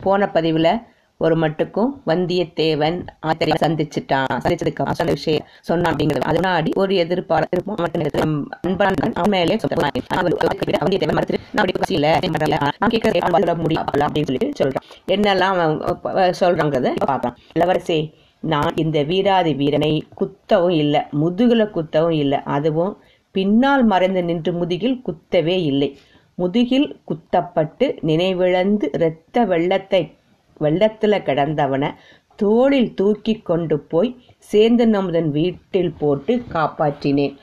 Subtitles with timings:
[0.00, 0.80] போன பதிவில்
[1.24, 4.30] ஒரு மட்டுக்கும் வந்தியத்தேவன் ஆத்திரை சந்திச்சுட்டான்.
[4.44, 6.20] சந்திச்சதுக்கு அப்புறம் சொன்ன விஷயம் சொன்னான் அப்படிங்கிறது.
[6.20, 8.94] அதனாடி ஒரு எதிர்பார்ப்பு அவன் அன்பான
[9.28, 14.86] மேலே வந்தியத்தேவன் மறுத்து நான் அப்படி நான் முடியும் அப்படின்னு சொல்லி சொல்றான்.
[15.08, 15.52] என்னெல்லாம்
[16.02, 17.98] அவன் சொல்றாங்கிறத பார்க்கலாம் இளவரசே
[18.42, 22.38] நான் இந்த வீராதி வீரனை குத்தவும் இல்லை முதுகுல குத்தவும் இல்லை.
[22.56, 22.94] அதுவும்
[23.34, 25.90] பின்னால் மறைந்து நின்று முதுகில் குத்தவே இல்லை.
[26.34, 30.02] முதுகில் குத்தப்பட்டு நினைவிழந்து இரத்த வெள்ளத்தை
[30.60, 31.90] வெள்ளத்துல கிடந்தவனை
[32.38, 34.10] தோளில் தூக்கி கொண்டு போய்
[34.50, 37.34] சேர்ந்து நமுதன் வீட்டில் போட்டு காப்பாற்றினேன்.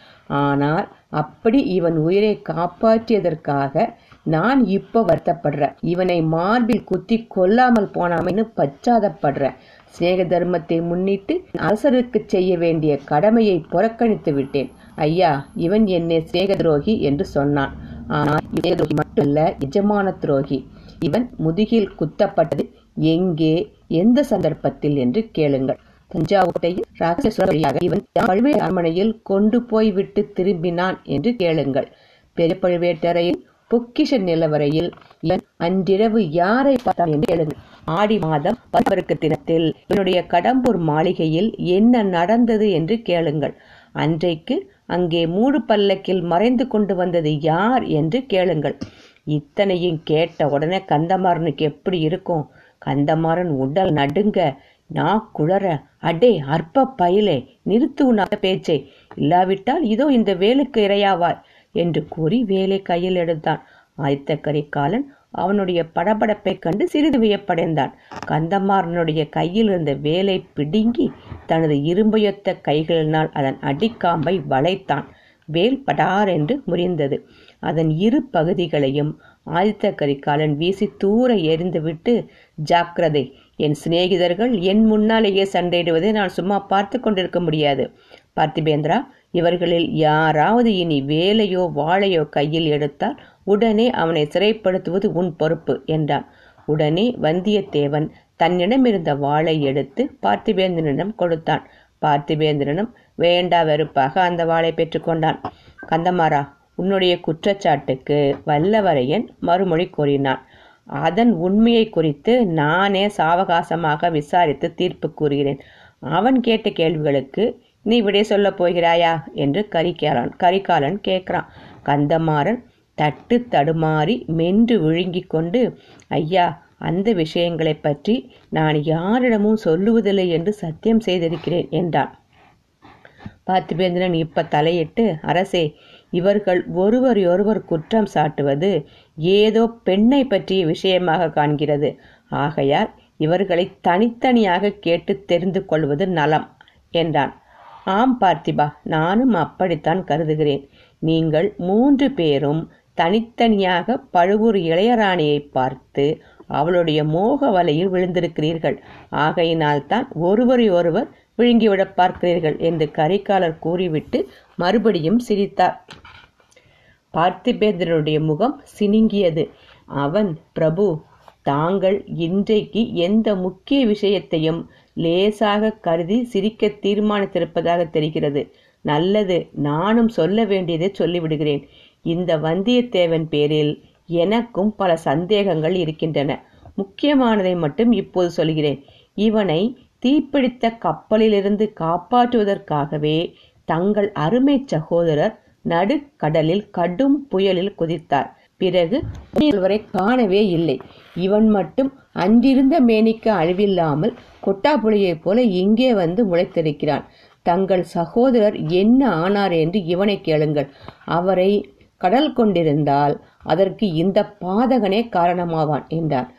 [0.43, 0.85] ஆனால்
[1.21, 3.85] அப்படி இவன் உயிரை காப்பாற்றியதற்காக
[4.23, 5.75] நான் இப்போ வருத்தப்படுறேன்.
[5.91, 9.57] இவனை மார்பில் குத்தி கொல்லாமல் போனாமன்னு பச்சாதப்படுறேன்.
[9.95, 11.33] சிநேக தர்மத்தை முன்னிட்டு
[11.67, 14.69] அரசருக்கு செய்ய வேண்டிய கடமையை புறக்கணித்து விட்டேன்.
[15.05, 15.31] ஐயா
[15.65, 17.73] இவன் என்னை சிநேக துரோகி என்று சொன்னான்.
[18.17, 20.59] ஆனால் துரோகி மட்டுமல்ல எஜமான துரோகி.
[21.07, 22.63] இவன் முதுகில் குத்தப்பட்டது
[23.13, 23.55] எங்கே
[24.01, 25.79] எந்த சந்தர்ப்பத்தில் என்று கேளுங்கள்.
[26.11, 31.87] தஞ்சாவூட்டையில் ரகசிய இவன் பழுவேட்டை அரண்மனையில் கொண்டு போய் விட்டு திரும்பினான் என்று கேளுங்கள்.
[32.37, 33.39] பெரிய பழுவேட்டரையில்
[33.71, 34.89] பொக்கிஷ நிலவரையில்
[35.25, 37.61] இவன் அன்றிரவு யாரை பார்த்தான் என்று கேளுங்கள்.
[37.87, 43.53] ஆடி மாதம் பருவருக்கு தினத்தில் என்னுடைய கடம்பூர் மாளிகையில் என்ன நடந்தது என்று கேளுங்கள்.
[43.93, 48.75] அன்றைக்கு அங்கே மூடு பல்லக்கில் மறைந்து கொண்டு வந்தது யார் என்று கேளுங்கள்.
[49.27, 52.43] இத்தனையும் கேட்ட உடனே கந்தமாறனுக்கு எப்படி இருக்கும்?
[52.85, 54.39] கந்தமாறன் உடல் நடுங்க
[54.89, 55.65] நான் குளற
[55.99, 58.77] அடே அற்ப பயிலே நிறுத்து உன் பேச்சை.
[59.15, 61.41] இல்லாவிட்டால் இதோ இந்த வேலுக்கு இரையாவாய்
[61.75, 63.63] என்று கூறி வேலை கையில் எடுத்தான்.
[63.97, 65.05] ஆதித்த கரிகாலன்
[65.43, 67.93] அவனுடைய படபடப்பை கண்டு சிறிது வியப்படைந்தான்.
[68.27, 71.07] கந்தமாறனுடைய கையில் இருந்த வேலை பிடுங்கி
[71.45, 75.07] தனது இரும்புயொத்த கைகளினால் அதன் அடிக்காம்பை வளைத்தான்.
[75.49, 77.17] வேல் படார் என்று முறிந்தது.
[77.59, 79.11] அதன் இரு பகுதிகளையும்
[79.49, 82.13] ஆதித்த கரிகாலன் வீசி தூர எரிந்துவிட்டு
[82.71, 83.23] ஜாக்கிரதை
[83.65, 87.85] என் சிநேகிதர்கள் என் முன்னாலேயே சண்டையிடுவதை நான் சும்மா பார்த்து கொண்டிருக்க முடியாது.
[88.35, 88.97] பார்த்திபேந்திரா
[89.31, 93.17] இவர்களில் யாராவது இனி வேலையோ வாழையோ கையில் எடுத்தால்
[93.51, 96.25] உடனே அவனை சிறைப்படுத்துவது உன் பொறுப்பு என்றான்.
[96.65, 98.07] உடனே வந்தியத்தேவன்
[98.43, 101.63] தன்னிடமிருந்த வாளை எடுத்து பார்த்திபேந்திரனிடம் கொடுத்தான்.
[102.01, 105.39] பார்த்திபேந்திரனும் வேண்டா வெறுப்பாக அந்த வாளை பெற்றுக்கொண்டான்
[105.91, 106.41] கந்தமாரா
[106.75, 110.41] உன்னுடைய குற்றச்சாட்டுக்கு வல்லவரையன் மறுமொழி கூறினான்.
[111.05, 115.61] அதன் உண்மையை குறித்து நானே சாவகாசமாக விசாரித்து தீர்ப்பு கூறுகிறேன்.
[116.17, 117.43] அவன் கேட்ட கேள்விகளுக்கு
[117.83, 119.13] நீ விடை சொல்லப் போகிறாயா?
[119.43, 121.47] என்று கரிகாலன் கரிகாலன் கேட்கிறான்.
[121.85, 122.59] கந்தமாறன்
[122.97, 125.61] தட்டு தடுமாறி மென்று விழுங்கி கொண்டு
[126.17, 126.45] ஐயா
[126.79, 128.15] அந்த விஷயங்களைப் பற்றி
[128.49, 132.11] நான் யாரிடமும் சொல்லுவதில்லை என்று சத்தியம் செய்திருக்கிறேன் என்றான்.
[133.47, 135.63] பார்த்திபேந்திரன் இப்ப தலையிட்டு அரசே
[136.13, 138.71] இவர்கள் ஒருவரையொருவர் குற்றம் சாட்டுவது
[139.35, 141.89] ஏதோ பெண்ணை பற்றிய விஷயமாக காண்கிறது.
[142.37, 146.47] ஆகையால் இவர்களை தனித்தனியாக கேட்டு தெரிந்து கொள்வது நலம்
[146.93, 147.33] என்றான்.
[147.91, 150.63] ஆம் பார்த்திபா நானும் அப்படித்தான் கருதுகிறேன்.
[151.01, 152.61] நீங்கள் மூன்று பேரும்
[152.99, 156.05] தனித்தனியாக பழுவூர் இளையராணியை பார்த்து
[156.59, 158.77] அவளுடைய மோக வலையில் விழுந்திருக்கிறீர்கள்.
[159.25, 161.09] ஆகையினால் தான் ஒருவரை ஒருவர்
[161.39, 164.19] விழுங்கிவிட பார்க்கிறீர்கள் என்று கரிகாலர் கூறிவிட்டு
[164.55, 165.75] மறுபடியும் சிரித்தார்.
[167.13, 169.43] பார்த்திபேந்திரனுடைய முகம் சினுங்கியது.
[170.03, 170.85] அவன் பிரபு
[171.49, 171.97] தாங்கள்
[172.27, 174.61] இன்றைக்கு எந்த முக்கிய விஷயத்தையும்
[175.03, 178.41] லேசாக கருதி சிரிக்க தீர்மானித்திருப்பதாக தெரிகிறது.
[178.85, 179.37] நல்லது
[179.67, 181.63] நானும் சொல்ல வேண்டியதை சொல்லிவிடுகிறேன்.
[182.13, 183.73] இந்த வந்தியத்தேவன் பேரில்
[184.23, 186.31] எனக்கும் பல சந்தேகங்கள் இருக்கின்றன.
[186.79, 188.79] முக்கியமானதை மட்டும் இப்போது சொல்கிறேன்.
[189.17, 189.61] இவனை
[190.05, 193.17] தீப்பிடித்த கப்பலிலிருந்து காப்பாற்றுவதற்காகவே
[193.67, 195.35] தங்கள் அருமை சகோதரர்
[195.65, 198.29] நடுக்கடலில் கடும் புயலில் குதித்தார்.
[198.61, 198.97] பிறகு
[199.63, 200.75] வரை காணவே இல்லை.
[201.25, 201.89] இவன் மட்டும்
[202.23, 204.13] அன்றிருந்த மேனிக்கு அழிவில்லாமல்
[204.45, 207.03] கொட்டாப்புளியைப் போல இங்கே வந்து முளைத்திருக்கிறான்.
[207.45, 210.69] தங்கள் சகோதரர் என்ன ஆனார் என்று இவனை கேளுங்கள்.
[211.17, 211.51] அவரை
[212.01, 216.29] கடல் கொண்டிருந்தால் அதற்கு இந்த பாதகனே காரணமாவான் என்றார்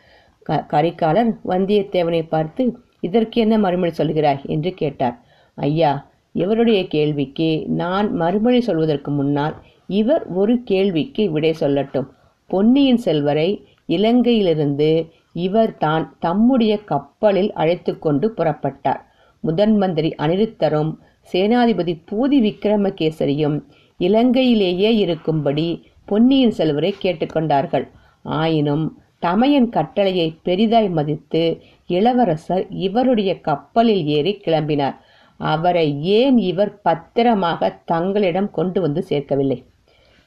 [0.43, 2.63] க கரிகாலர் வந்தியத்தேவனை பார்த்து
[2.99, 4.41] இதற்கு என்ன மறுமொழி சொல்கிறாய்?
[4.45, 5.15] என்று கேட்டார்.
[5.57, 5.91] ஐயா
[6.35, 7.49] இவருடைய கேள்விக்கு
[7.81, 9.55] நான் மறுமொழி சொல்வதற்கு முன்னால்
[9.87, 12.07] இவர் ஒரு கேள்விக்கு விடை சொல்லட்டும்.
[12.49, 13.49] பொன்னியின் செல்வரை
[13.87, 14.89] இலங்கையிலிருந்து
[15.33, 19.01] இவர் தான் தம்முடைய கப்பலில் அழைத்து கொண்டு புறப்பட்டார்.
[19.43, 20.91] முதன் மந்திரி அனிருத்தரும்
[21.33, 23.57] சேனாதிபதி பூதி விக்ரமகேசரியும்
[23.99, 25.67] இலங்கையிலேயே இருக்கும்படி
[26.05, 27.85] பொன்னியின் செல்வரை கேட்டுக்கொண்டார்கள்.
[28.23, 28.85] ஆயினும்
[29.19, 34.95] தமையன் கட்டளையை பெரிதாய் மதித்து இளவரசர் இவருடைய கப்பலில் ஏறி கிளம்பினார்.
[35.37, 39.59] அவரை ஏன் இவர் பத்திரமாக தங்களிடம் கொண்டு வந்து சேர்க்கவில்லை?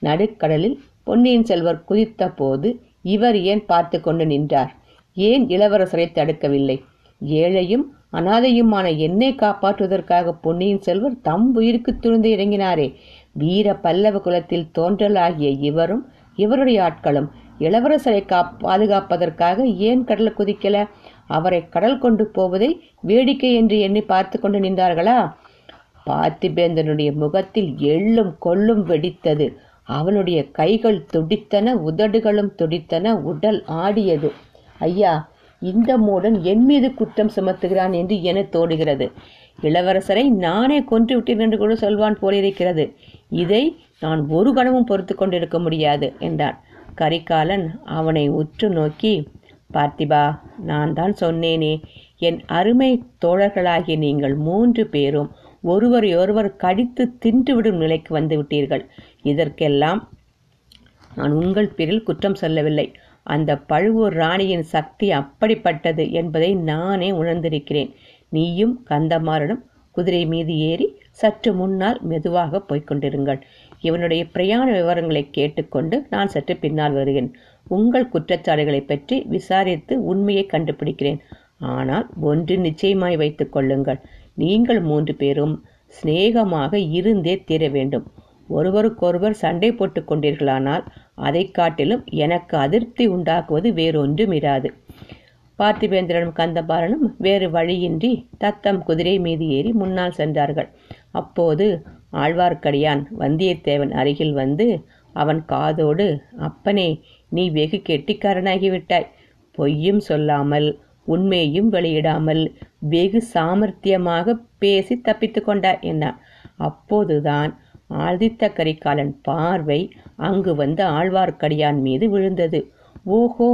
[0.02, 2.68] நடுக்கடலில் பொன்னியின் செல்வர் குதித்த போது
[3.02, 4.72] இவர் ஏன் பார்த்து கொண்டு நின்றார்?
[5.14, 6.76] ஏன் இளவரசரை தடுக்கவில்லை?
[7.20, 12.94] ஏழையும் அனாதையுமான என்னை காப்பாற்றுவதற்காக பொன்னியின் செல்வர் தம் உயிருக்கு துணிந்து இறங்கினாரே.
[13.32, 16.02] வீர பல்லவ குலத்தில் தோன்றலாகிய இவரும்
[16.36, 17.28] இவருடைய ஆட்களும்
[17.60, 20.76] இளவரசரை கா பாதுகாப்பதற்காக ஏன் கடல் குதிக்கல?
[21.26, 22.70] அவரை கடல் கொண்டு போவதை
[23.00, 25.18] வேடிக்கை என்று எண்ணி பார்த்து கொண்டு நின்றார்களா?
[26.06, 29.46] பார்த்திபேந்தனுடைய முகத்தில் எள்ளும் கொள்ளும் வெடித்தது.
[29.82, 34.32] அவனுடைய கைகள் துடித்தன உதடுகளும் துடித்தன உடல் ஆடியது.
[34.78, 35.12] ஐயா
[35.62, 39.06] இந்த மூடன் என் மீது குற்றம் சுமத்துகிறான் என்று என தோடுகிறது.
[39.62, 42.84] இளவரசரை நானே கொன்று விட்டேன் என்று கூட சொல்வான் போலிருக்கிறது.
[43.40, 43.62] இதை
[44.04, 46.56] நான் ஒரு கணமும் பொறுத்து கொண்டிருக்க முடியாது என்றான்.
[46.94, 47.66] கரிகாலன்
[47.98, 49.12] அவனை உற்று நோக்கி
[49.74, 50.24] பார்த்திபா
[50.70, 51.74] நான் தான் சொன்னேனே
[52.28, 52.90] என் அருமை
[53.24, 55.30] தோழர்களாகிய நீங்கள் மூன்று பேரும்
[55.72, 58.84] ஒருவரையொருவர் கடித்து தின்றுவிடும் நிலைக்கு வந்து விட்டீர்கள்.
[59.22, 60.00] இதற்கெல்லாம்
[61.14, 62.86] நான் உங்கள் பேரில் குற்றம் சொல்லவில்லை.
[63.26, 67.90] அந்த பழுவூர் ராணியின் சக்தி அப்படிப்பட்டது என்பதை நானே உணர்ந்திருக்கிறேன்.
[68.32, 69.62] நீயும் கந்தமாறனும்
[69.92, 73.40] குதிரை மீது ஏறி சற்று முன்னால் மெதுவாக போய்க்கொண்டிருங்கள்.
[73.80, 77.30] இவனுடைய பிரயாண விவரங்களை கேட்டுக்கொண்டு நான் சற்று பின்னால் வருகிறேன்.
[77.68, 81.20] உங்கள் குற்றச்சாட்டுகளை பற்றி விசாரித்து உண்மையை கண்டுபிடிக்கிறேன்.
[81.74, 84.00] ஆனால் ஒன்று நிச்சயமாய் வைத்துக் கொள்ளுங்கள்.
[84.34, 85.54] நீங்கள் மூன்று பேரும்
[85.86, 88.06] சிநேகமாக இருந்தே தீர வேண்டும்.
[88.48, 90.84] ஒருவருக்கொருவர் சண்டை போட்டுக் கொண்டீர்களானால்
[91.14, 94.68] அதை காட்டிலும் எனக்கு அதிருப்தி உண்டாக்குவது வேறொன்றும் இராது
[95.62, 100.68] பார்த்திபேந்திரனும் கந்தபாரனும் வேறு வழியின்றி தத்தம் குதிரை மீது ஏறி முன்னால் சென்றார்கள்.
[101.12, 101.66] அப்போது
[102.22, 104.66] ஆழ்வார்க்கடியான் வந்தியத்தேவன் அருகில் வந்து
[105.14, 106.06] அவன் காதோடு
[106.48, 106.88] அப்பனே
[107.32, 109.10] நீ வெகு கெட்டிக்காரனாகிவிட்டாய்.
[109.58, 110.68] பொய்யும் சொல்லாமல்
[111.08, 112.42] உண்மையும் வெளியிடாமல்
[112.92, 116.04] வெகு சாமர்த்தியமாக பேசி தப்பித்து கொண்டாய் என்ன
[116.68, 117.52] அப்போதுதான்
[118.04, 119.80] ஆதித்த கரிகாலன் பார்வை
[120.28, 122.60] அங்கு வந்த ஆழ்வார்க்கடியான் மீது விழுந்தது.
[123.16, 123.50] ஓஹோ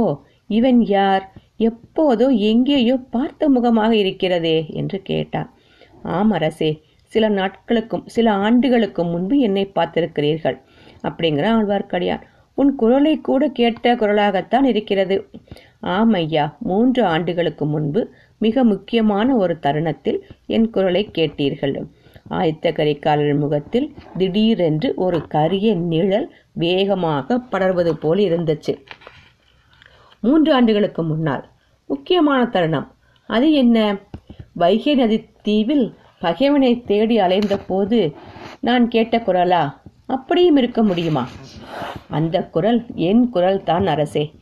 [0.49, 1.25] இவன் யார்?
[1.59, 5.49] எப்போதோ எங்கேயோ பார்த்த முகமாக இருக்கிறதே என்று கேட்டார்
[6.17, 6.71] ஆம் அரசே
[7.11, 10.57] சில நாட்களுக்கும் சில ஆண்டுகளுக்கும் முன்பு என்னை பார்த்திருக்கிறீர்கள்.
[11.03, 12.25] அப்படிங்கிற ஆழ்வார்க்கடியான்
[12.57, 15.15] உன் குரலை கூட கேட்ட குரலாகத்தான் இருக்கிறது.
[15.95, 18.01] ஆம் ஐயா மூன்று ஆண்டுகளுக்கு முன்பு
[18.41, 21.75] மிக முக்கியமான ஒரு தருணத்தில் என் குரலை கேட்டீர்கள்.
[22.29, 28.73] ஆயத்த கரிகாலர் முகத்தில் திடீரென்று ஒரு கரிய நிழல் வேகமாக படர்வது போல் இருந்துச்சு.
[30.23, 31.43] மூன்று ஆண்டுகளுக்கு முன்னால்.
[31.89, 32.87] முக்கியமான தருணம்.
[33.29, 33.77] அது என்ன?
[34.53, 35.85] வைகை நதி தீவில்
[36.19, 37.99] பகைவனை தேடி அலைந்த போது
[38.59, 39.63] நான் கேட்ட குரலா?
[40.05, 41.27] அப்படியும் இருக்க முடியுமா?
[42.09, 44.33] அந்த குரல் என் குரல் தான் அரசே.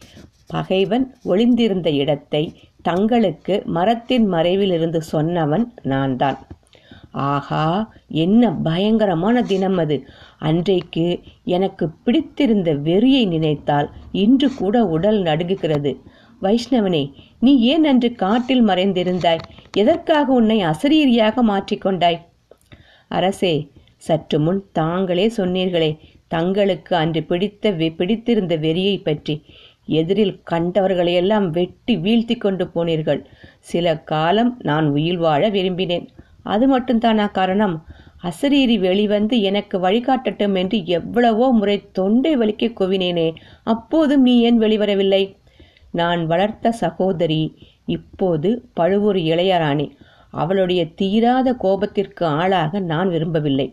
[0.48, 2.44] பகைவன் ஒளிந்திருந்த இடத்தை
[2.82, 6.38] தங்களுக்கு மரத்தின் மறைவில் இருந்து சொன்னவன் நான் தான்
[7.12, 9.98] ஆகா என்ன பயங்கரமான தினம் அது.
[10.38, 11.06] அன்றைக்கு
[11.44, 13.90] எனக்கு பிடித்திருந்த வெறியை நினைத்தால்
[14.24, 15.92] இன்று கூட உடல் நடுங்குகிறது.
[16.42, 17.04] வைஷ்ணவனே
[17.40, 19.44] நீ ஏன் அன்று காட்டில் மறைந்திருந்தாய்?
[19.74, 22.20] எதற்காக உன்னை அசரீரியாக மாற்றிக்கொண்டாய்
[23.12, 23.56] அரசே
[24.08, 25.92] சற்று முன் தாங்களே சொன்னீர்களே
[26.28, 29.36] தங்களுக்கு அன்று பிடித்த பிடித்திருந்த வெறியை பற்றி.
[30.00, 33.22] எதிரில் கண்டவர்களையெல்லாம் வெட்டி வீழ்த்தி கொண்டு போனீர்கள்.
[33.70, 36.08] சில காலம் நான் உயிர் வாழ விரும்பினேன்.
[36.54, 37.76] அது மட்டும்தானா காரணம்?
[38.24, 43.28] அசரீரி வெளிவந்து எனக்கு வழிகாட்டட்டும் என்று எவ்வளவோ முறை தொண்டை வலிக்க குவினேனே.
[43.64, 45.24] அப்போதும் நீ ஏன் வெளிவரவில்லை?
[45.94, 47.42] நான் வளர்த்த சகோதரி
[47.88, 49.88] இப்போது பழுவூர் இளையராணி.
[50.34, 53.68] அவளுடைய தீராத கோபத்திற்கு ஆளாக நான் விரும்பவில்லை.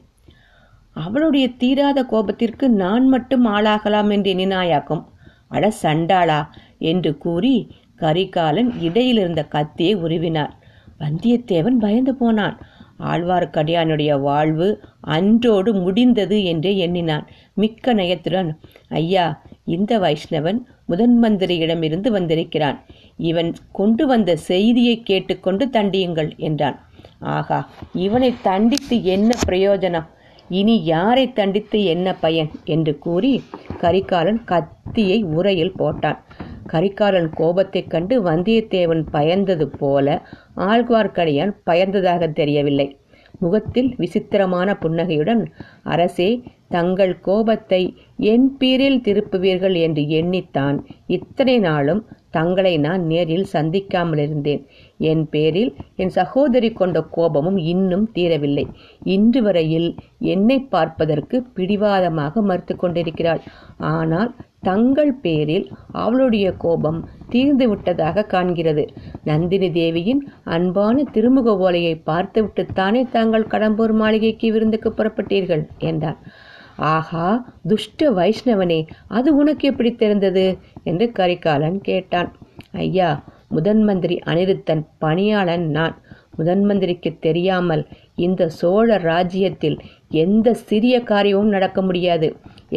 [0.96, 5.02] அவளுடைய தீராத கோபத்திற்கு நான் மட்டும் ஆளாகலாம் என்று எண்ணினாயாக்கும்.
[5.48, 6.40] அட சண்டாளா!
[6.84, 7.54] என்று கூறி
[7.96, 10.52] கரிகாலன் இடையிலிருந்த கத்தியை உருவினார்.
[11.00, 12.56] வந்தியத்தேவன் பயந்து போனான்.
[12.98, 14.68] ஆழ்வார்க்கடியானுடைய வாழ்வு
[15.00, 17.26] அன்றோடு முடிந்தது என்றே எண்ணினான்.
[17.54, 18.50] மிக்க நயத்துடன்
[18.88, 22.84] ஐயா இந்த வைஷ்ணவன் முதன் மந்திரியிடமிருந்து வந்திருக்கிறான்.
[23.16, 26.80] இவன் கொண்டு வந்த செய்தியை கேட்டுக்கொண்டு தண்டியுங்கள் என்றான்.
[27.20, 30.06] ஆகா இவனை தண்டித்து என்ன பிரயோஜனம்?
[30.48, 32.50] இனி யாரை தண்டித்து என்ன பயன்?
[32.64, 33.42] என்று கூறி
[33.78, 36.18] கரிகாலன் கத்தியை உரையில் போட்டான்.
[36.66, 42.98] கரிகாலன் கோபத்தைக் கண்டு வந்தியத்தேவன் பயந்தது போல ஆழ்வார்க்கடியான் பயந்ததாக தெரியவில்லை.
[43.38, 45.52] முகத்தில் விசித்திரமான புன்னகையுடன்
[45.82, 50.78] அரசே தங்கள் கோபத்தை என் பேரில் திருப்புவீர்கள் என்று எண்ணித்தான்.
[51.06, 54.66] இத்தனை நாளும் தங்களை நான் நேரில் சந்திக்காமல் இருந்தேன்
[54.98, 58.64] என் பேரில் என் சகோதரி கொண்ட கோபமும் இன்னும் தீரவில்லை.
[59.02, 63.40] இன்று வரையில் என்னை பார்ப்பதற்கு பிடிவாதமாக மறுத்து கொண்டிருக்கிறாள்.
[63.76, 64.34] ஆனால்
[64.68, 65.66] தங்கள் பேரில்
[66.04, 68.84] அவளுடைய கோபம் தீர்ந்து விட்டதாக காண்கிறது.
[69.24, 70.22] நந்தினி தேவியின்
[70.54, 75.64] அன்பான திருமுக ஓலையை பார்த்துவிட்டுத்தானே தாங்கள் கடம்பூர் மாளிகைக்கு விருந்துக்கு புறப்பட்டீர்கள்?
[75.90, 76.20] என்றார்
[76.92, 77.26] ஆஹா
[77.68, 80.46] துஷ்ட வைஷ்ணவனே அது உனக்கு எப்படி தெரிந்தது?
[80.82, 82.30] என்று கரிகாலன் கேட்டான்.
[82.84, 83.10] ஐயா
[83.48, 85.94] முதன் மந்திரி அனிருத்தன் பணியாளன் நான்.
[86.36, 87.82] முதன் மந்திரிக்கு தெரியாமல்
[88.26, 89.76] இந்த சோழ ராஜ்யத்தில்
[90.22, 92.28] எந்த சிறிய காரியமும் நடக்க முடியாது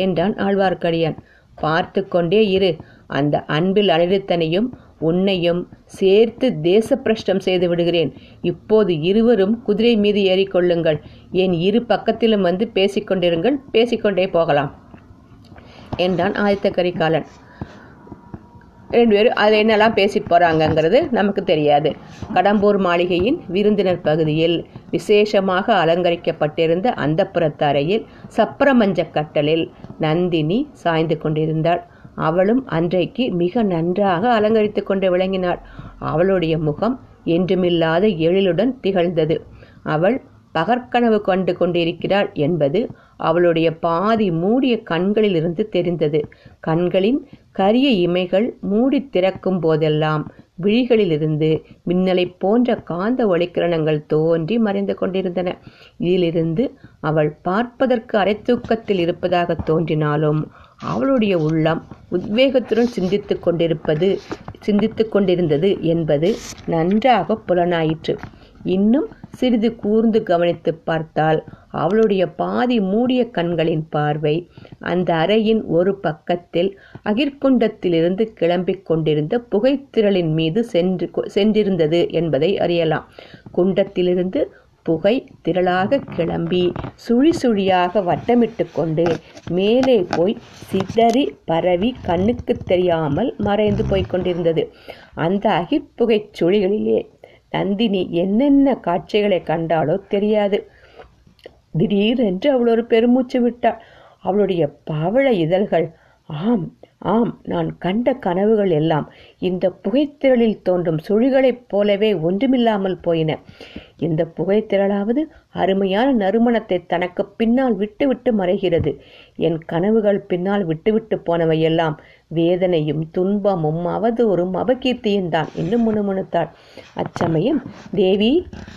[0.03, 1.17] என்றான் ஆழ்வார்க்கடியான்.
[1.59, 2.71] பார்த்து கொண்டே இரு.
[3.07, 4.67] அந்த அன்பில் அனிருத்தனையும்
[4.99, 8.13] உன்னையும் சேர்த்து தேச பிரஷ்டம் செய்து விடுகிறேன்.
[8.41, 10.99] இப்போது இருவரும் குதிரை மீது ஏறிக்கொள்ளுங்கள்.
[11.31, 13.57] என் இரு பக்கத்திலும் வந்து பேசிக்கொண்டிருங்கள்.
[13.71, 14.71] பேசிக்கொண்டே போகலாம்.
[15.97, 17.27] என்றான் ஆதித்த கரிகாலன்
[18.89, 21.89] ரெண்டு பேரும் அதில் என்னெல்லாம் பேசிட்டு போகிறாங்கங்கிறது நமக்கு தெரியாது.
[22.35, 24.57] கடம்பூர் மாளிகையின் விருந்தினர் பகுதியில்
[24.91, 27.29] விசேஷமாக அலங்கரிக்கப்பட்டிருந்த அந்த
[27.69, 28.05] அறையில்
[28.37, 29.65] சப்பரமஞ்ச கட்டலில்
[29.97, 31.81] நந்தினி சாய்ந்து கொண்டிருந்தாள்.
[32.27, 35.59] அவளும் அன்றைக்கு மிக நன்றாக அலங்கரித்து கொண்டு விளங்கினாள்.
[36.11, 36.95] அவளுடைய முகம்
[37.35, 39.35] என்றுமில்லாத எழிலுடன் திகழ்ந்தது.
[39.95, 40.17] அவள்
[40.55, 42.79] பகற்கனவு கொண்டு கொண்டிருக்கிறாள் என்பது
[43.17, 46.21] அவளுடைய பாதி மூடிய கண்களிலிருந்து தெரிந்தது.
[46.59, 47.19] கண்களின்
[47.51, 50.23] கரிய இமைகள் மூடி திறக்கும் போதெல்லாம்
[50.61, 51.49] விழிகளிலிருந்து
[51.87, 55.49] மின்னலைப் போன்ற காந்த ஒளிக்கிரணங்கள் தோன்றி மறைந்து கொண்டிருந்தன.
[55.99, 56.63] இதிலிருந்து
[57.01, 60.41] அவள் பார்ப்பதற்கு அரைத்தூக்கத்தில் இருப்பதாக தோன்றினாலும்
[60.85, 61.81] அவளுடைய உள்ளம்
[62.11, 64.09] உத்வேகத்துடன் சிந்தித்துக் கொண்டிருப்பது
[64.59, 66.29] சிந்தித்துக் கொண்டிருந்தது என்பது
[66.65, 68.13] நன்றாக புலனாயிற்று.
[68.65, 69.07] இன்னும்
[69.39, 71.39] சிறிது கூர்ந்து கவனித்து பார்த்தால்
[71.81, 74.35] அவளுடைய பாதி மூடிய கண்களின் பார்வை
[74.91, 76.69] அந்த அறையின் ஒரு பக்கத்தில்
[77.09, 83.05] அகிர்குண்டத்திலிருந்து கிளம்பிக் கொண்டிருந்த புகைத்திரளின் மீது சென்று சென்றிருந்தது என்பதை அறியலாம்.
[83.57, 84.41] குண்டத்திலிருந்து
[84.85, 85.15] புகை
[85.45, 86.61] திரளாக கிளம்பி
[87.05, 89.05] சுழி சுழியாக வட்டமிட்டு கொண்டு
[89.51, 90.35] மேலே போய்
[90.69, 94.63] சிதறி பரவி கண்ணுக்கு தெரியாமல் மறைந்து போய்க் கொண்டிருந்தது.
[95.25, 96.99] அந்த அகிர்புகைச் சுழிகளிலே
[97.49, 100.69] நந்தினி என்னென்ன காட்சிகளை கண்டாலோ தெரியாது.
[101.77, 103.81] திடீரென்று அவள் ஒரு பெருமூச்சு விட்டாள்.
[104.21, 105.87] அவளுடைய பவழ இதழ்கள்
[106.29, 113.37] ஆம் ஆம் நான் கண்ட கனவுகள் எல்லாம் இந்த புகைத்திரளில் தோன்றும் சுழிகளைப் போலவே ஒன்றுமில்லாமல் போயின.
[113.97, 115.21] இந்த புகைத்திரளாவது
[115.57, 118.91] அருமையான நறுமணத்தை தனக்கு பின்னால் விட்டுவிட்டு மறைகிறது.
[119.37, 121.95] என் கனவுகள் பின்னால் விட்டுவிட்டு போனவையெல்லாம்
[122.27, 126.49] வேதனையும் துன்பமும் அவதூறும் அபகீர்த்தியும் தான் என்று முணுமுணுத்தாள்.
[126.95, 127.61] அச்சமயம்
[127.95, 128.31] தேவி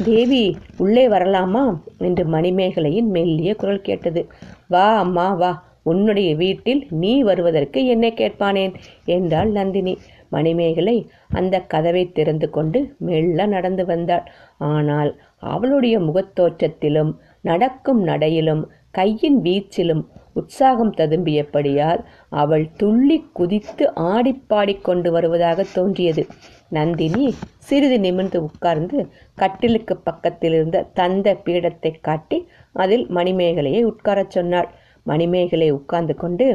[0.05, 0.45] தேவி
[0.77, 1.65] உள்ளே வரலாமா?
[1.99, 4.23] என்று மணிமேகலையின் மெல்லிய குரல் கேட்டது.
[4.69, 5.53] வா அம்மா வா.
[5.83, 8.75] உன்னுடைய வீட்டில் நீ வருவதற்கு என்னை கேட்பானேன்?
[9.05, 9.95] என்றாள் நந்தினி.
[10.29, 10.97] மணிமேகலை
[11.31, 14.27] அந்த கதவை திறந்து கொண்டு மெல்ல நடந்து வந்தாள்.
[14.59, 25.65] ஆனால் அவளுடைய முகத்தோற்றத்திலும் நடக்கும் நடையிலும் கையின் வீச்சிலும் உற்சாகம் ததும்பியபடியால் அவள் துள்ளி குதித்து ஆடிப்பாடி கொண்டு வருவதாக
[25.73, 26.27] தோன்றியது.
[26.69, 27.27] நந்தினி
[27.59, 28.99] சிறிது நிமிர்ந்து உட்கார்ந்து
[29.35, 32.39] கட்டிலுக்கு பக்கத்தில் இருந்த தந்த பீடத்தை காட்டி
[32.73, 34.69] அதில் மணிமேகலையை உட்காரச் சொன்னாள்.
[35.11, 36.47] மணிமேகலை உட்கார்ந்து கொண்டு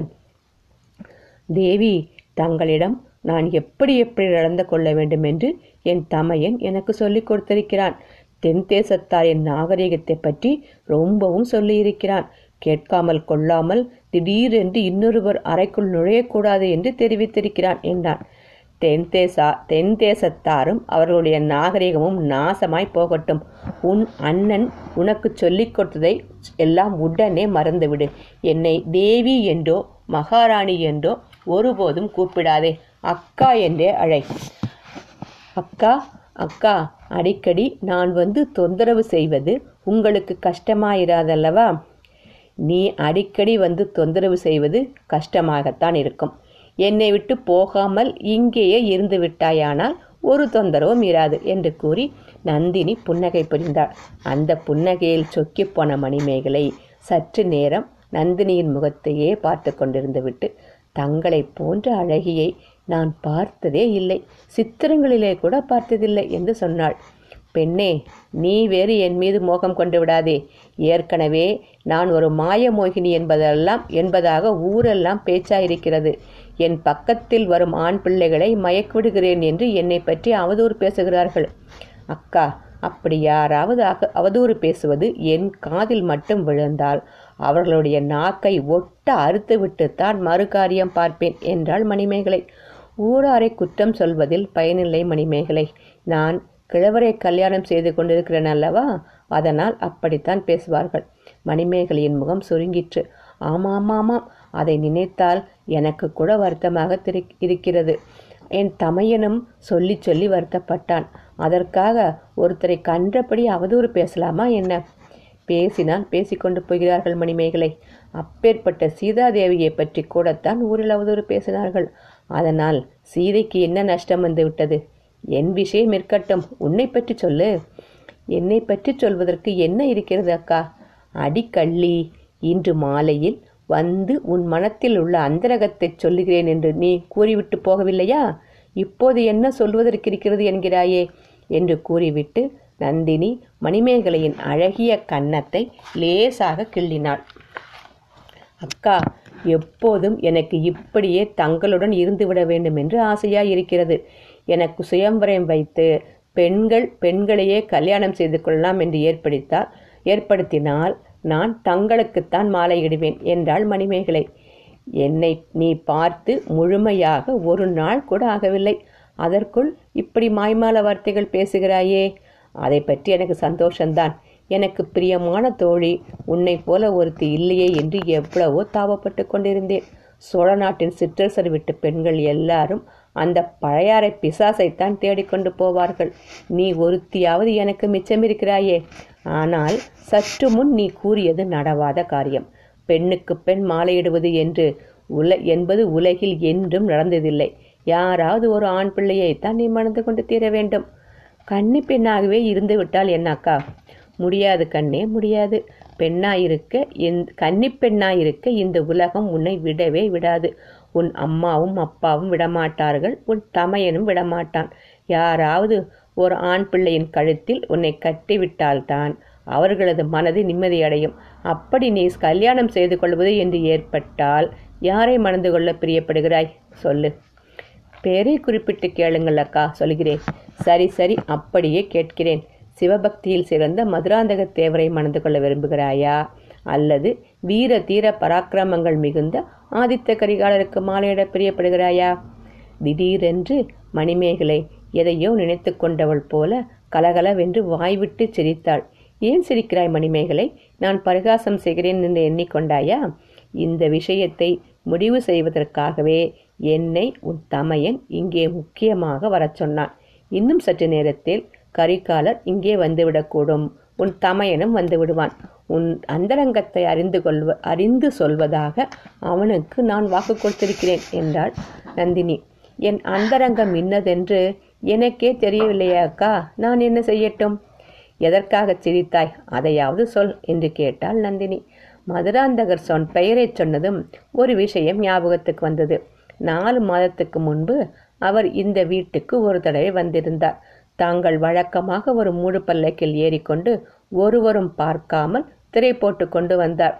[1.49, 1.93] தேவி
[2.33, 5.49] தங்களிடம் நான் எப்படி எப்படி நடந்து கொள்ள வேண்டும் என்று
[5.83, 7.95] என் தமையன் எனக்கு சொல்லிக் கொடுத்திருக்கிறான்.
[8.43, 10.51] தென்தேசத்தாரின் நாகரிகத்தை பற்றி
[10.85, 12.27] ரொம்பவும் சொல்லியிருக்கிறான்.
[12.61, 18.21] கேட்காமல் கொள்ளாமல் திடீரென்று இன்னொருவர் அறைக்குள் நுழையக்கூடாது என்று தெரிவித்திருக்கிறான் என்றான்.
[18.81, 23.41] தென்தேசா தென்தேசத்தாரும் தென் தேசத்தாரும் அவர்களுடைய நாகரிகமும் நாசமாய் போகட்டும்.
[23.81, 26.13] உன் அண்ணன் உனக்கு சொல்லிக் கொடுத்ததை
[26.55, 28.07] எல்லாம் உடனே மறந்துவிடு.
[28.41, 31.13] என்னை தேவி என்றோ மகாராணி என்றோ
[31.45, 32.71] ஒருபோதும் கூப்பிடாதே.
[33.13, 34.21] அக்கா என்றே அழை.
[35.53, 35.93] அக்கா
[36.33, 36.75] அக்கா
[37.07, 39.53] அடிக்கடி நான் வந்து தொந்தரவு செய்வது
[39.83, 41.67] உங்களுக்கு கஷ்டமாயிராதல்லவா?
[42.53, 44.79] நீ அடிக்கடி வந்து தொந்தரவு செய்வது
[45.13, 46.33] கஷ்டமாகத்தான் இருக்கும்.
[46.77, 52.05] என்னை விட்டு போகாமல் இங்கேயே இருந்து விட்டாயானால் ஒரு தொந்தரவும் இராது என்று கூறி
[52.41, 53.91] நந்தினி புன்னகை புரிந்தாள்.
[54.23, 56.65] அந்த புன்னகையில் சொக்கிப் போன மணிமேகலை
[56.97, 60.47] சற்று நேரம் நந்தினியின் முகத்தையே பார்த்து கொண்டிருந்து விட்டு
[60.91, 62.49] தங்களைப் போன்ற அழகியை
[62.85, 64.23] நான் பார்த்ததே இல்லை
[64.55, 66.95] சித்திரங்களிலே கூட பார்த்ததில்லை என்று சொன்னாள்.
[67.51, 67.91] பெண்ணே
[68.29, 70.37] நீ வேறு என் மீது மோகம் கொண்டு விடாதே.
[70.75, 71.45] ஏற்கனவே
[71.83, 76.11] நான் ஒரு மாயமோகினி என்பதெல்லாம் என்பதாக ஊரெல்லாம் பேச்சாயிருக்கிறது.
[76.57, 81.47] என் பக்கத்தில் வரும் ஆண் பிள்ளைகளை மயக்கிவிடுகிறேன் என்று என்னை பற்றி அவதூறு பேசுகிறார்கள்.
[82.05, 83.83] அக்கா அப்படி யாராவது
[84.13, 87.01] அவதூறு பேசுவது என் காதில் மட்டும் விழுந்தால்
[87.37, 92.41] அவர்களுடைய நாக்கை ஒட்ட அறுத்துவிட்டுத்தான் மறுகாரியம் பார்ப்பேன் என்றாள் மணிமேகலை.
[92.97, 95.65] ஊராரை குற்றம் சொல்வதில் பயனில்லை மணிமேகலை.
[96.03, 96.37] நான்
[96.73, 98.85] கிழவரை கல்யாணம் செய்து கொண்டிருக்கிறேன் அல்லவா?
[99.27, 101.05] அதனால் அப்படித்தான் பேசுவார்கள்.
[101.45, 103.03] மணிமேகலையின் முகம் சுருங்கிற்று.
[103.37, 104.31] ஆமாம் ஆமாம்
[104.61, 105.41] அதை நினைத்தால்
[105.79, 106.99] எனக்கு கூட வருத்தமாக
[107.47, 107.95] இருக்கிறது.
[108.59, 111.05] என் தமையனும் சொல்லி சொல்லி வருத்தப்பட்டான்.
[111.45, 111.97] அதற்காக
[112.43, 114.73] ஒருத்தரை கன்றபடி அவதூறு பேசலாமா என்ன?
[115.49, 117.69] பேசினால் பேசிக்கொண்டு போகிறார்கள் மணிமேகலை.
[118.13, 121.87] அப்பேற்பட்ட சீதாதேவியை பற்றி கூடத்தான் ஊரில் அவதூறு பேசினார்கள்.
[122.39, 122.79] அதனால்
[123.13, 124.77] சீதைக்கு என்ன நஷ்டம் வந்து விட்டது?
[125.23, 126.43] என் விஷயம் இருக்கட்டும்.
[126.65, 127.49] உன்னை பற்றி சொல்லு.
[128.37, 130.61] என்னை பற்றி சொல்வதற்கு என்ன இருக்கிறது அக்கா?
[131.25, 131.95] அடிக்கள்ளி
[132.51, 133.37] இன்று மாலையில்
[133.69, 138.21] வந்து உன் மனத்தில் உள்ள அந்தரகத்தை சொல்லுகிறேன் என்று நீ கூறிவிட்டு போகவில்லையா?
[138.75, 141.03] இப்போது என்ன சொல்வதற்கு இருக்கிறது என்கிறாயே?
[141.49, 142.41] என்று கூறிவிட்டு
[142.77, 143.29] நந்தினி
[143.61, 145.61] மணிமேகலையின் அழகிய கன்னத்தை
[145.93, 147.21] லேசாக கிள்ளினாள்.
[148.61, 148.97] அக்கா
[149.49, 153.95] எப்போதும் எனக்கு இப்படியே தங்களுடன் இருந்துவிட வேண்டும் என்று ஆசையாய் இருக்கிறது
[154.45, 155.87] எனக்கு சுயம்பரம் வைத்து
[156.35, 159.69] பெண்கள் பெண்களையே கல்யாணம் செய்து கொள்ளலாம் என்று ஏற்படுத்தால்
[160.05, 160.95] ஏற்படுத்தினால்
[161.25, 164.23] நான் தங்களுக்குத்தான் மாலையிடுவேன் என்றாள் மணிமேகலை.
[165.03, 168.75] என்னை நீ பார்த்து முழுமையாக ஒரு நாள் கூட ஆகவில்லை.
[169.19, 172.05] அதற்குள் இப்படி மாய்மால வார்த்தைகள் பேசுகிறாயே.
[172.55, 174.13] அதை பற்றி எனக்கு சந்தோஷந்தான்.
[174.49, 175.93] எனக்கு பிரியமான தோழி
[176.25, 179.87] உன்னைப் போல ஒருத்தி இல்லையே என்று எவ்வளவோ தாபப்பட்டு கொண்டிருந்தேன்.
[180.23, 182.83] சோழ நாட்டின் சிற்றரசர் விட்டு பெண்கள் எல்லாரும்
[183.15, 186.11] அந்த பழையாறை பிசாசைத்தான் தேடிக்கொண்டு போவார்கள்.
[186.57, 188.77] நீ ஒருத்தியாவது எனக்கு மிச்சமிருக்கிறாயே
[189.39, 189.77] ஆனால்
[190.09, 192.49] சற்று முன் நீ கூறியது நடவாத காரியம்.
[192.89, 194.65] பெண்ணுக்கு பெண் மாலையிடுவது என்று
[195.19, 197.49] உல என்பது உலகில் என்றும் நடந்ததில்லை.
[197.87, 200.85] யாராவது ஒரு ஆண் பிள்ளையைத்தான் நீ மணந்து கொண்டு தீர வேண்டும்.
[201.47, 203.55] கன்னி பெண்ணாகவே இருந்து விட்டால் என்னக்கா
[204.23, 205.57] முடியாது கண்ணே முடியாது.
[205.99, 206.75] பெண்ணாயிருக்க
[207.07, 210.49] எந் கன்னி பெண்ணாயிருக்க இந்த உலகம் உன்னை விடவே விடாது.
[210.95, 214.69] உன் அம்மாவும் அப்பாவும் விடமாட்டார்கள் உன் தமையனும் விடமாட்டான்.
[215.05, 215.77] யாராவது
[216.13, 219.13] ஒரு ஆண் பிள்ளையின் கழுத்தில் உன்னை கட்டிவிட்டால்தான்
[219.47, 221.15] அவர்களது மனது நிம்மதியடையும்.
[221.43, 224.47] அப்படி நீ கல்யாணம் செய்து கொள்வது என்று ஏற்பட்டால்
[224.79, 226.51] யாரை மணந்து கொள்ள பிரியப்படுகிறாய்?
[226.83, 227.09] சொல்லு.
[228.01, 230.19] பேரை குறிப்பிட்டு கேளுங்கள் அக்கா சொல்கிறேன்.
[230.65, 232.41] சரி சரி அப்படியே கேட்கிறேன்.
[232.79, 236.17] சிவபக்தியில் சிறந்த மதுராந்தக தேவரை மணந்து கொள்ள விரும்புகிறாயா?
[236.63, 237.09] அல்லது
[237.49, 239.35] வீர தீர பராக்கிரமங்கள் மிகுந்த
[239.79, 242.09] ஆதித்த கரிகாலருக்கு மாலையிட பிரியப்படுகிறாயா?
[242.83, 243.57] திடீரென்று
[243.91, 244.59] மணிமேகலை
[244.91, 248.83] எதையோ நினைத்து கொண்டவள் போல கலகலவென்று வாய்விட்டு சிரித்தாள்.
[249.21, 250.47] ஏன் சிரிக்கிறாய் மணிமேகலை?
[250.77, 252.99] நான் பரிகாசம் செய்கிறேன் என்று எண்ணிக்கொண்டாயா?
[253.65, 254.49] இந்த விஷயத்தை
[254.83, 256.19] முடிவு செய்வதற்காகவே
[256.75, 259.93] என்னை உன் தமையன் இங்கே முக்கியமாக வரச் சொன்னான்.
[260.31, 263.65] இன்னும் சற்று நேரத்தில் கரிகாலர் இங்கே வந்துவிடக்கூடும்.
[263.95, 265.35] உன் தமையனும் வந்து விடுவான்.
[265.69, 268.85] உன் அந்தரங்கத்தை அறிந்து கொள்வ அறிந்து சொல்வதாக
[269.19, 271.53] அவனுக்கு நான் வாக்கு கொடுத்திருக்கிறேன் என்றாள்
[271.95, 272.37] நந்தினி.
[272.79, 274.39] என் அந்தரங்கம் இன்னதென்று
[274.93, 277.55] எனக்கே தெரியவில்லையாக்கா நான் என்ன செய்யட்டும்?
[278.17, 279.31] எதற்காக சிரித்தாய்?
[279.45, 281.59] அதையாவது சொல் என்று கேட்டாள் நந்தினி.
[282.07, 283.99] மதுராந்தகர் சொன் பெயரைச் சொன்னதும்
[284.31, 285.97] ஒரு விஷயம் ஞாபகத்துக்கு வந்தது.
[286.39, 287.75] நாலு மாதத்துக்கு முன்பு
[288.21, 290.57] அவர் இந்த வீட்டுக்கு ஒரு தடவை வந்திருந்தார்.
[290.99, 293.71] தாங்கள் வழக்கமாக ஒரு மூடு பல்லக்கில் ஏறிக்கொண்டு
[294.15, 295.45] ஒருவரும் பார்க்காமல்
[295.75, 296.95] திரை போட்டு கொண்டு வந்தார்.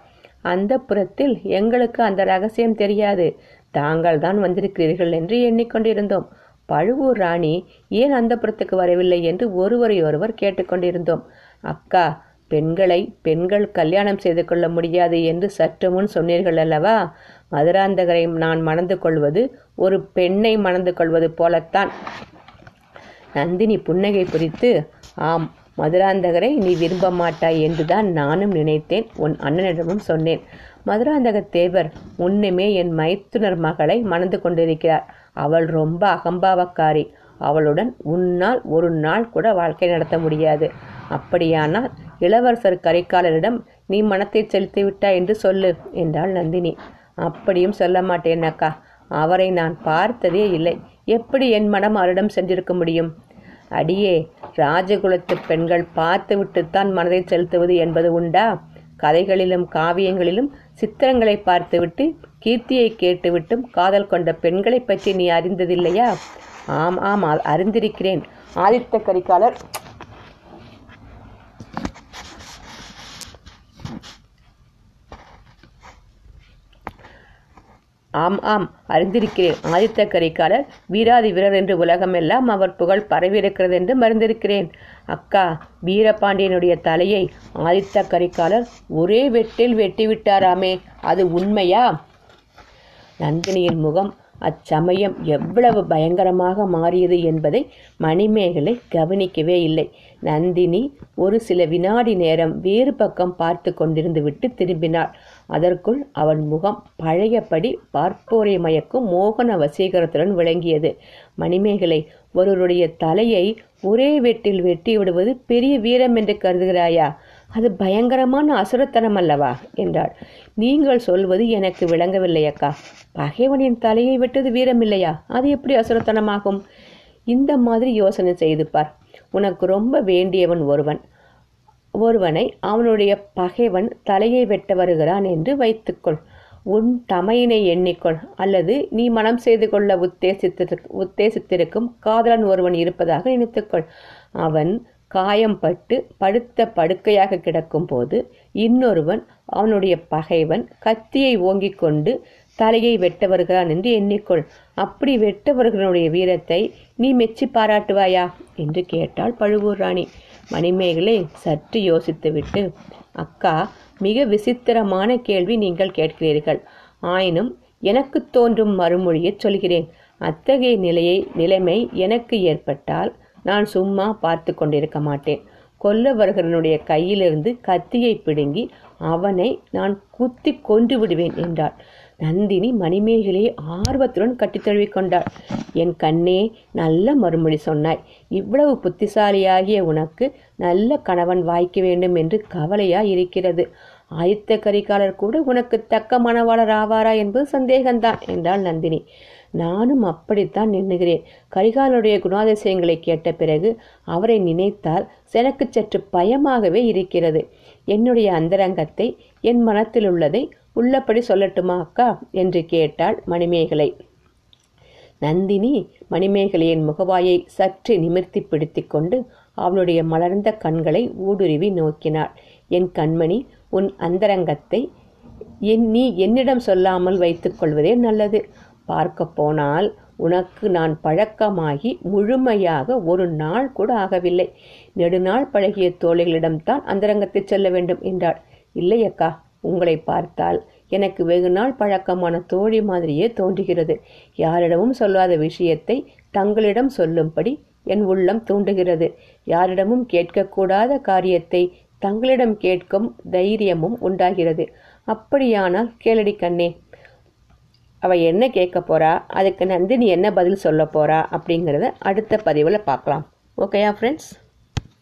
[0.53, 3.27] அந்த புறத்தில் எங்களுக்கு அந்த ரகசியம் தெரியாது.
[3.73, 6.27] தாங்கள் தான் வந்திருக்கிறீர்கள் என்று எண்ணிக்கொண்டிருந்தோம்.
[6.69, 7.55] பழுவூர் ராணி
[8.01, 11.23] ஏன் அந்த புறத்துக்கு வரவில்லை என்று ஒருவரை ஒருவர் கேட்டுக்கொண்டிருந்தோம்
[11.63, 12.05] அக்கா
[12.51, 16.95] பெண்களை பெண்கள் கல்யாணம் செய்து கொள்ள முடியாது என்று சற்று முன் சொன்னீர்கள் அல்லவா?
[17.51, 19.41] மதுராந்தகரை நான் மணந்து கொள்வது
[19.85, 21.91] ஒரு பெண்ணை மணந்து கொள்வது போலத்தான்.
[23.37, 24.71] நந்தினி புன்னகை புரித்து
[25.29, 29.07] ஆம் மதுராந்தகரை நீ விரும்ப மாட்டாய் என்றுதான் நானும் நினைத்தேன்.
[29.15, 30.41] உன் அண்ணனிடமும் சொன்னேன்.
[30.85, 35.13] மதுராந்தக தேவர் முன்னுமே என் மைத்துனர் மகளை மணந்து கொண்டிருக்கிறார்.
[35.33, 37.11] அவள் ரொம்ப அகம்பாவக்காரி.
[37.37, 40.71] அவளுடன் உன்னால் ஒரு நாள் கூட வாழ்க்கை நடத்த முடியாது.
[41.09, 46.77] அப்படியானால் இளவரசர் கரிகாலரிடம் நீ மனத்தை செலுத்தி விட்டாய் என்று சொல்லு என்றாள் நந்தினி.
[47.15, 48.83] அப்படியும் சொல்ல மாட்டேன் அக்கா.
[49.07, 50.79] அவரை நான் பார்த்ததே இல்லை.
[51.05, 53.09] எப்படி என் மனம் அவரிடம் சென்றிருக்க முடியும்?
[53.69, 58.63] அடியே ராஜகுலத்து பெண்கள் பார்த்துவிட்டுத்தான் மனதை செலுத்துவது என்பது உண்டா?
[58.97, 60.47] கதைகளிலும் காவியங்களிலும்
[60.81, 66.13] சித்திரங்களை பார்த்துவிட்டு கீர்த்தியை கேட்டுவிட்டும் காதல் கொண்ட பெண்களை பற்றி நீ அறிந்ததில்லையா?
[66.67, 68.23] ஆம் ஆம் அ- அறிந்திருக்கிறேன்.
[68.55, 69.55] ஆதித்த கரிகாலர்
[78.23, 79.59] ஆம் ஆம் அறிந்திருக்கிறேன்.
[79.73, 84.67] ஆதித்த கரிகாலர் வீராதி வீரர் என்று உலகமெல்லாம் அவர் புகழ் பரவியிருக்கிறது என்று மறந்திருக்கிறேன்.
[85.05, 85.45] அக்கா
[85.85, 87.23] வீரபாண்டியனுடைய தலையை
[87.67, 88.67] ஆதித்த கரிகாலர்
[89.01, 91.85] ஒரே வெட்டில் வெட்டிவிட்டாராமே அது உண்மையா?
[93.19, 97.61] நந்தினியின் முகம் அச்சமயம் எவ்வளவு பயங்கரமாக மாறியது என்பதை
[97.97, 99.85] மணிமேகலை கவனிக்கவே இல்லை.
[100.21, 100.81] நந்தினி
[101.15, 105.11] ஒரு சில வினாடி நேரம் வேறு பக்கம் பார்த்து கொண்டிருந்து விட்டு திரும்பினாள்.
[105.47, 110.97] அதற்குள் அவன் முகம் பழையபடி பார்ப்போரை மயக்கும் மோகன வசீகரத்துடன் விளங்கியது.
[111.35, 117.15] மணிமேகலை ஒருவருடைய தலையை ஒரே வெட்டில் வெட்டி விடுவது பெரிய வீரம் என்று கருதுகிறாயா?
[117.47, 119.57] அது பயங்கரமான அசுரத்தனம் அல்லவா?
[119.73, 120.15] என்றாள்.
[120.53, 122.75] நீங்கள் சொல்வது எனக்கு விளங்கவில்லை அக்கா.
[123.15, 125.23] பகைவனின் தலையை விட்டது வீரம் இல்லையா?
[125.27, 126.61] அது எப்படி அசுரத்தனமாகும்?
[127.23, 128.97] இந்த மாதிரி யோசனை செய்து பார்.
[129.31, 131.01] உனக்கு ரொம்ப வேண்டியவன் ஒருவன்.
[131.99, 136.19] ஒருவனை அவனுடைய பகைவன் தலையை வெட்ட வருகிறான் என்று வைத்துக்கொள்.
[136.63, 138.19] உன் தமையினை எண்ணிக்கொள்.
[138.35, 143.85] அல்லது நீ மனம் செய்து கொள்ள உத்தேசித்திரு உத்தேசித்திருக்கும் காதலன் ஒருவன் இருப்பதாக நினைத்துக்கொள்.
[144.31, 144.73] அவன்
[145.13, 148.17] காயம்பட்டு படுத்த படுக்கையாக கிடக்கும்போது
[148.51, 152.11] இன்னொருவன் அவனுடைய பகைவன் கத்தியை ஓங்கிக் கொண்டு
[152.59, 154.43] தலையை வெட்ட வருகிறான் என்று எண்ணிக்கொள்.
[154.73, 156.61] அப்படி வெட்ட வருகிறனுடைய வீரத்தை
[156.95, 158.25] நீ மெச்சி பாராட்டுவாயா?
[158.55, 160.07] என்று கேட்டாள் பழுவூர் ராணி.
[160.49, 162.61] மணிமேகலை சற்று யோசித்துவிட்டு
[163.23, 163.55] அக்கா
[163.99, 166.59] மிக விசித்திரமான கேள்வி நீங்கள் கேட்கிறீர்கள்.
[166.99, 169.87] ஆயினும் எனக்கு தோன்றும் மறுமொழியை சொல்கிறேன்.
[170.17, 173.11] அத்தகைய நிலையை நிலைமை எனக்கு ஏற்பட்டால்
[173.43, 175.41] நான் சும்மா பார்த்து கொண்டிருக்க மாட்டேன்.
[175.81, 178.63] கொல்லவர்களுடைய கையிலிருந்து கத்தியை பிடுங்கி
[178.97, 181.75] அவனை நான் குத்தி கொன்று விடுவேன் என்றாள்.
[182.17, 185.27] நந்தினி மணிமேகலையை ஆர்வத்துடன் கட்டித்தழுவி கொண்டாள்.
[185.73, 186.39] என் கண்ணே
[186.71, 188.03] நல்ல மறுமொழி சொன்னாய்.
[188.29, 193.65] இவ்வளவு புத்திசாலியாகிய உனக்கு நல்ல கணவன் வாய்க்க வேண்டும் என்று கவலையாய் இருக்கிறது.
[194.07, 198.99] ஆயுத்த கரிகாலர் கூட உனக்கு தக்க மணவாளர் ஆவாரா என்பது சந்தேகம்தான் என்றாள் நந்தினி.
[199.51, 201.23] நானும் அப்படித்தான் எண்ணுகிறேன்
[201.55, 203.69] கரிகாலருடைய குணாதிசயங்களை கேட்ட பிறகு
[204.05, 207.41] அவரை நினைத்தால் எனக்கு சற்று பயமாகவே இருக்கிறது.
[207.85, 209.07] என்னுடைய அந்தரங்கத்தை
[209.41, 210.43] என் மனத்தில் உள்ளதை
[210.75, 212.19] உள்ளபடி சொல்லட்டுமா அக்கா?
[212.31, 213.97] என்று கேட்டாள் மணிமேகலை.
[215.19, 219.17] நந்தினி மணிமேகலையின் முகவாயை சற்று நிமிர்த்தி பிடித்து கொண்டு
[219.53, 222.31] அவளுடைய மலர்ந்த கண்களை ஊடுருவி நோக்கினாள்.
[222.67, 224.91] என் கண்மணி உன் அந்தரங்கத்தை
[225.59, 228.49] என் நீ என்னிடம் சொல்லாமல் வைத்துக்கொள்வதே நல்லது.
[228.85, 234.47] பார்க்க போனால் உனக்கு நான் பழக்கமாகி முழுமையாக ஒரு நாள் கூட ஆகவில்லை.
[234.93, 238.39] நெடுநாள் பழகிய தோழிகளிடம்தான் அந்தரங்கத்தை செல்ல வேண்டும் என்றாள்.
[238.75, 239.44] இல்லை அக்கா.
[239.71, 240.59] உங்களை பார்த்தால்
[240.95, 243.95] எனக்கு வெகு நாள் பழக்கமான தோழி மாதிரியே தோன்றுகிறது.
[244.43, 245.97] யாரிடமும் சொல்லாத விஷயத்தை
[246.31, 247.53] தங்களிடம் சொல்லும்படி
[247.93, 249.07] என் உள்ளம் தூண்டுகிறது.
[249.53, 251.63] யாரிடமும் கேட்கக்கூடாத காரியத்தை
[252.05, 254.65] தங்களிடம் கேட்கும் தைரியமும் உண்டாகிறது.
[255.07, 256.69] அப்படியானால் கேளடி கண்ணே
[258.03, 259.11] அவ என்ன கேட்க போறா?
[259.39, 261.19] அதுக்கு நந்தினி என்ன பதில் சொல்ல போறா?
[261.35, 263.23] அப்படிங்கிறத அடுத்த பதிவில் பார்க்கலாம்.
[263.57, 264.29] ஓகேயா ஃப்ரெண்ட்ஸ்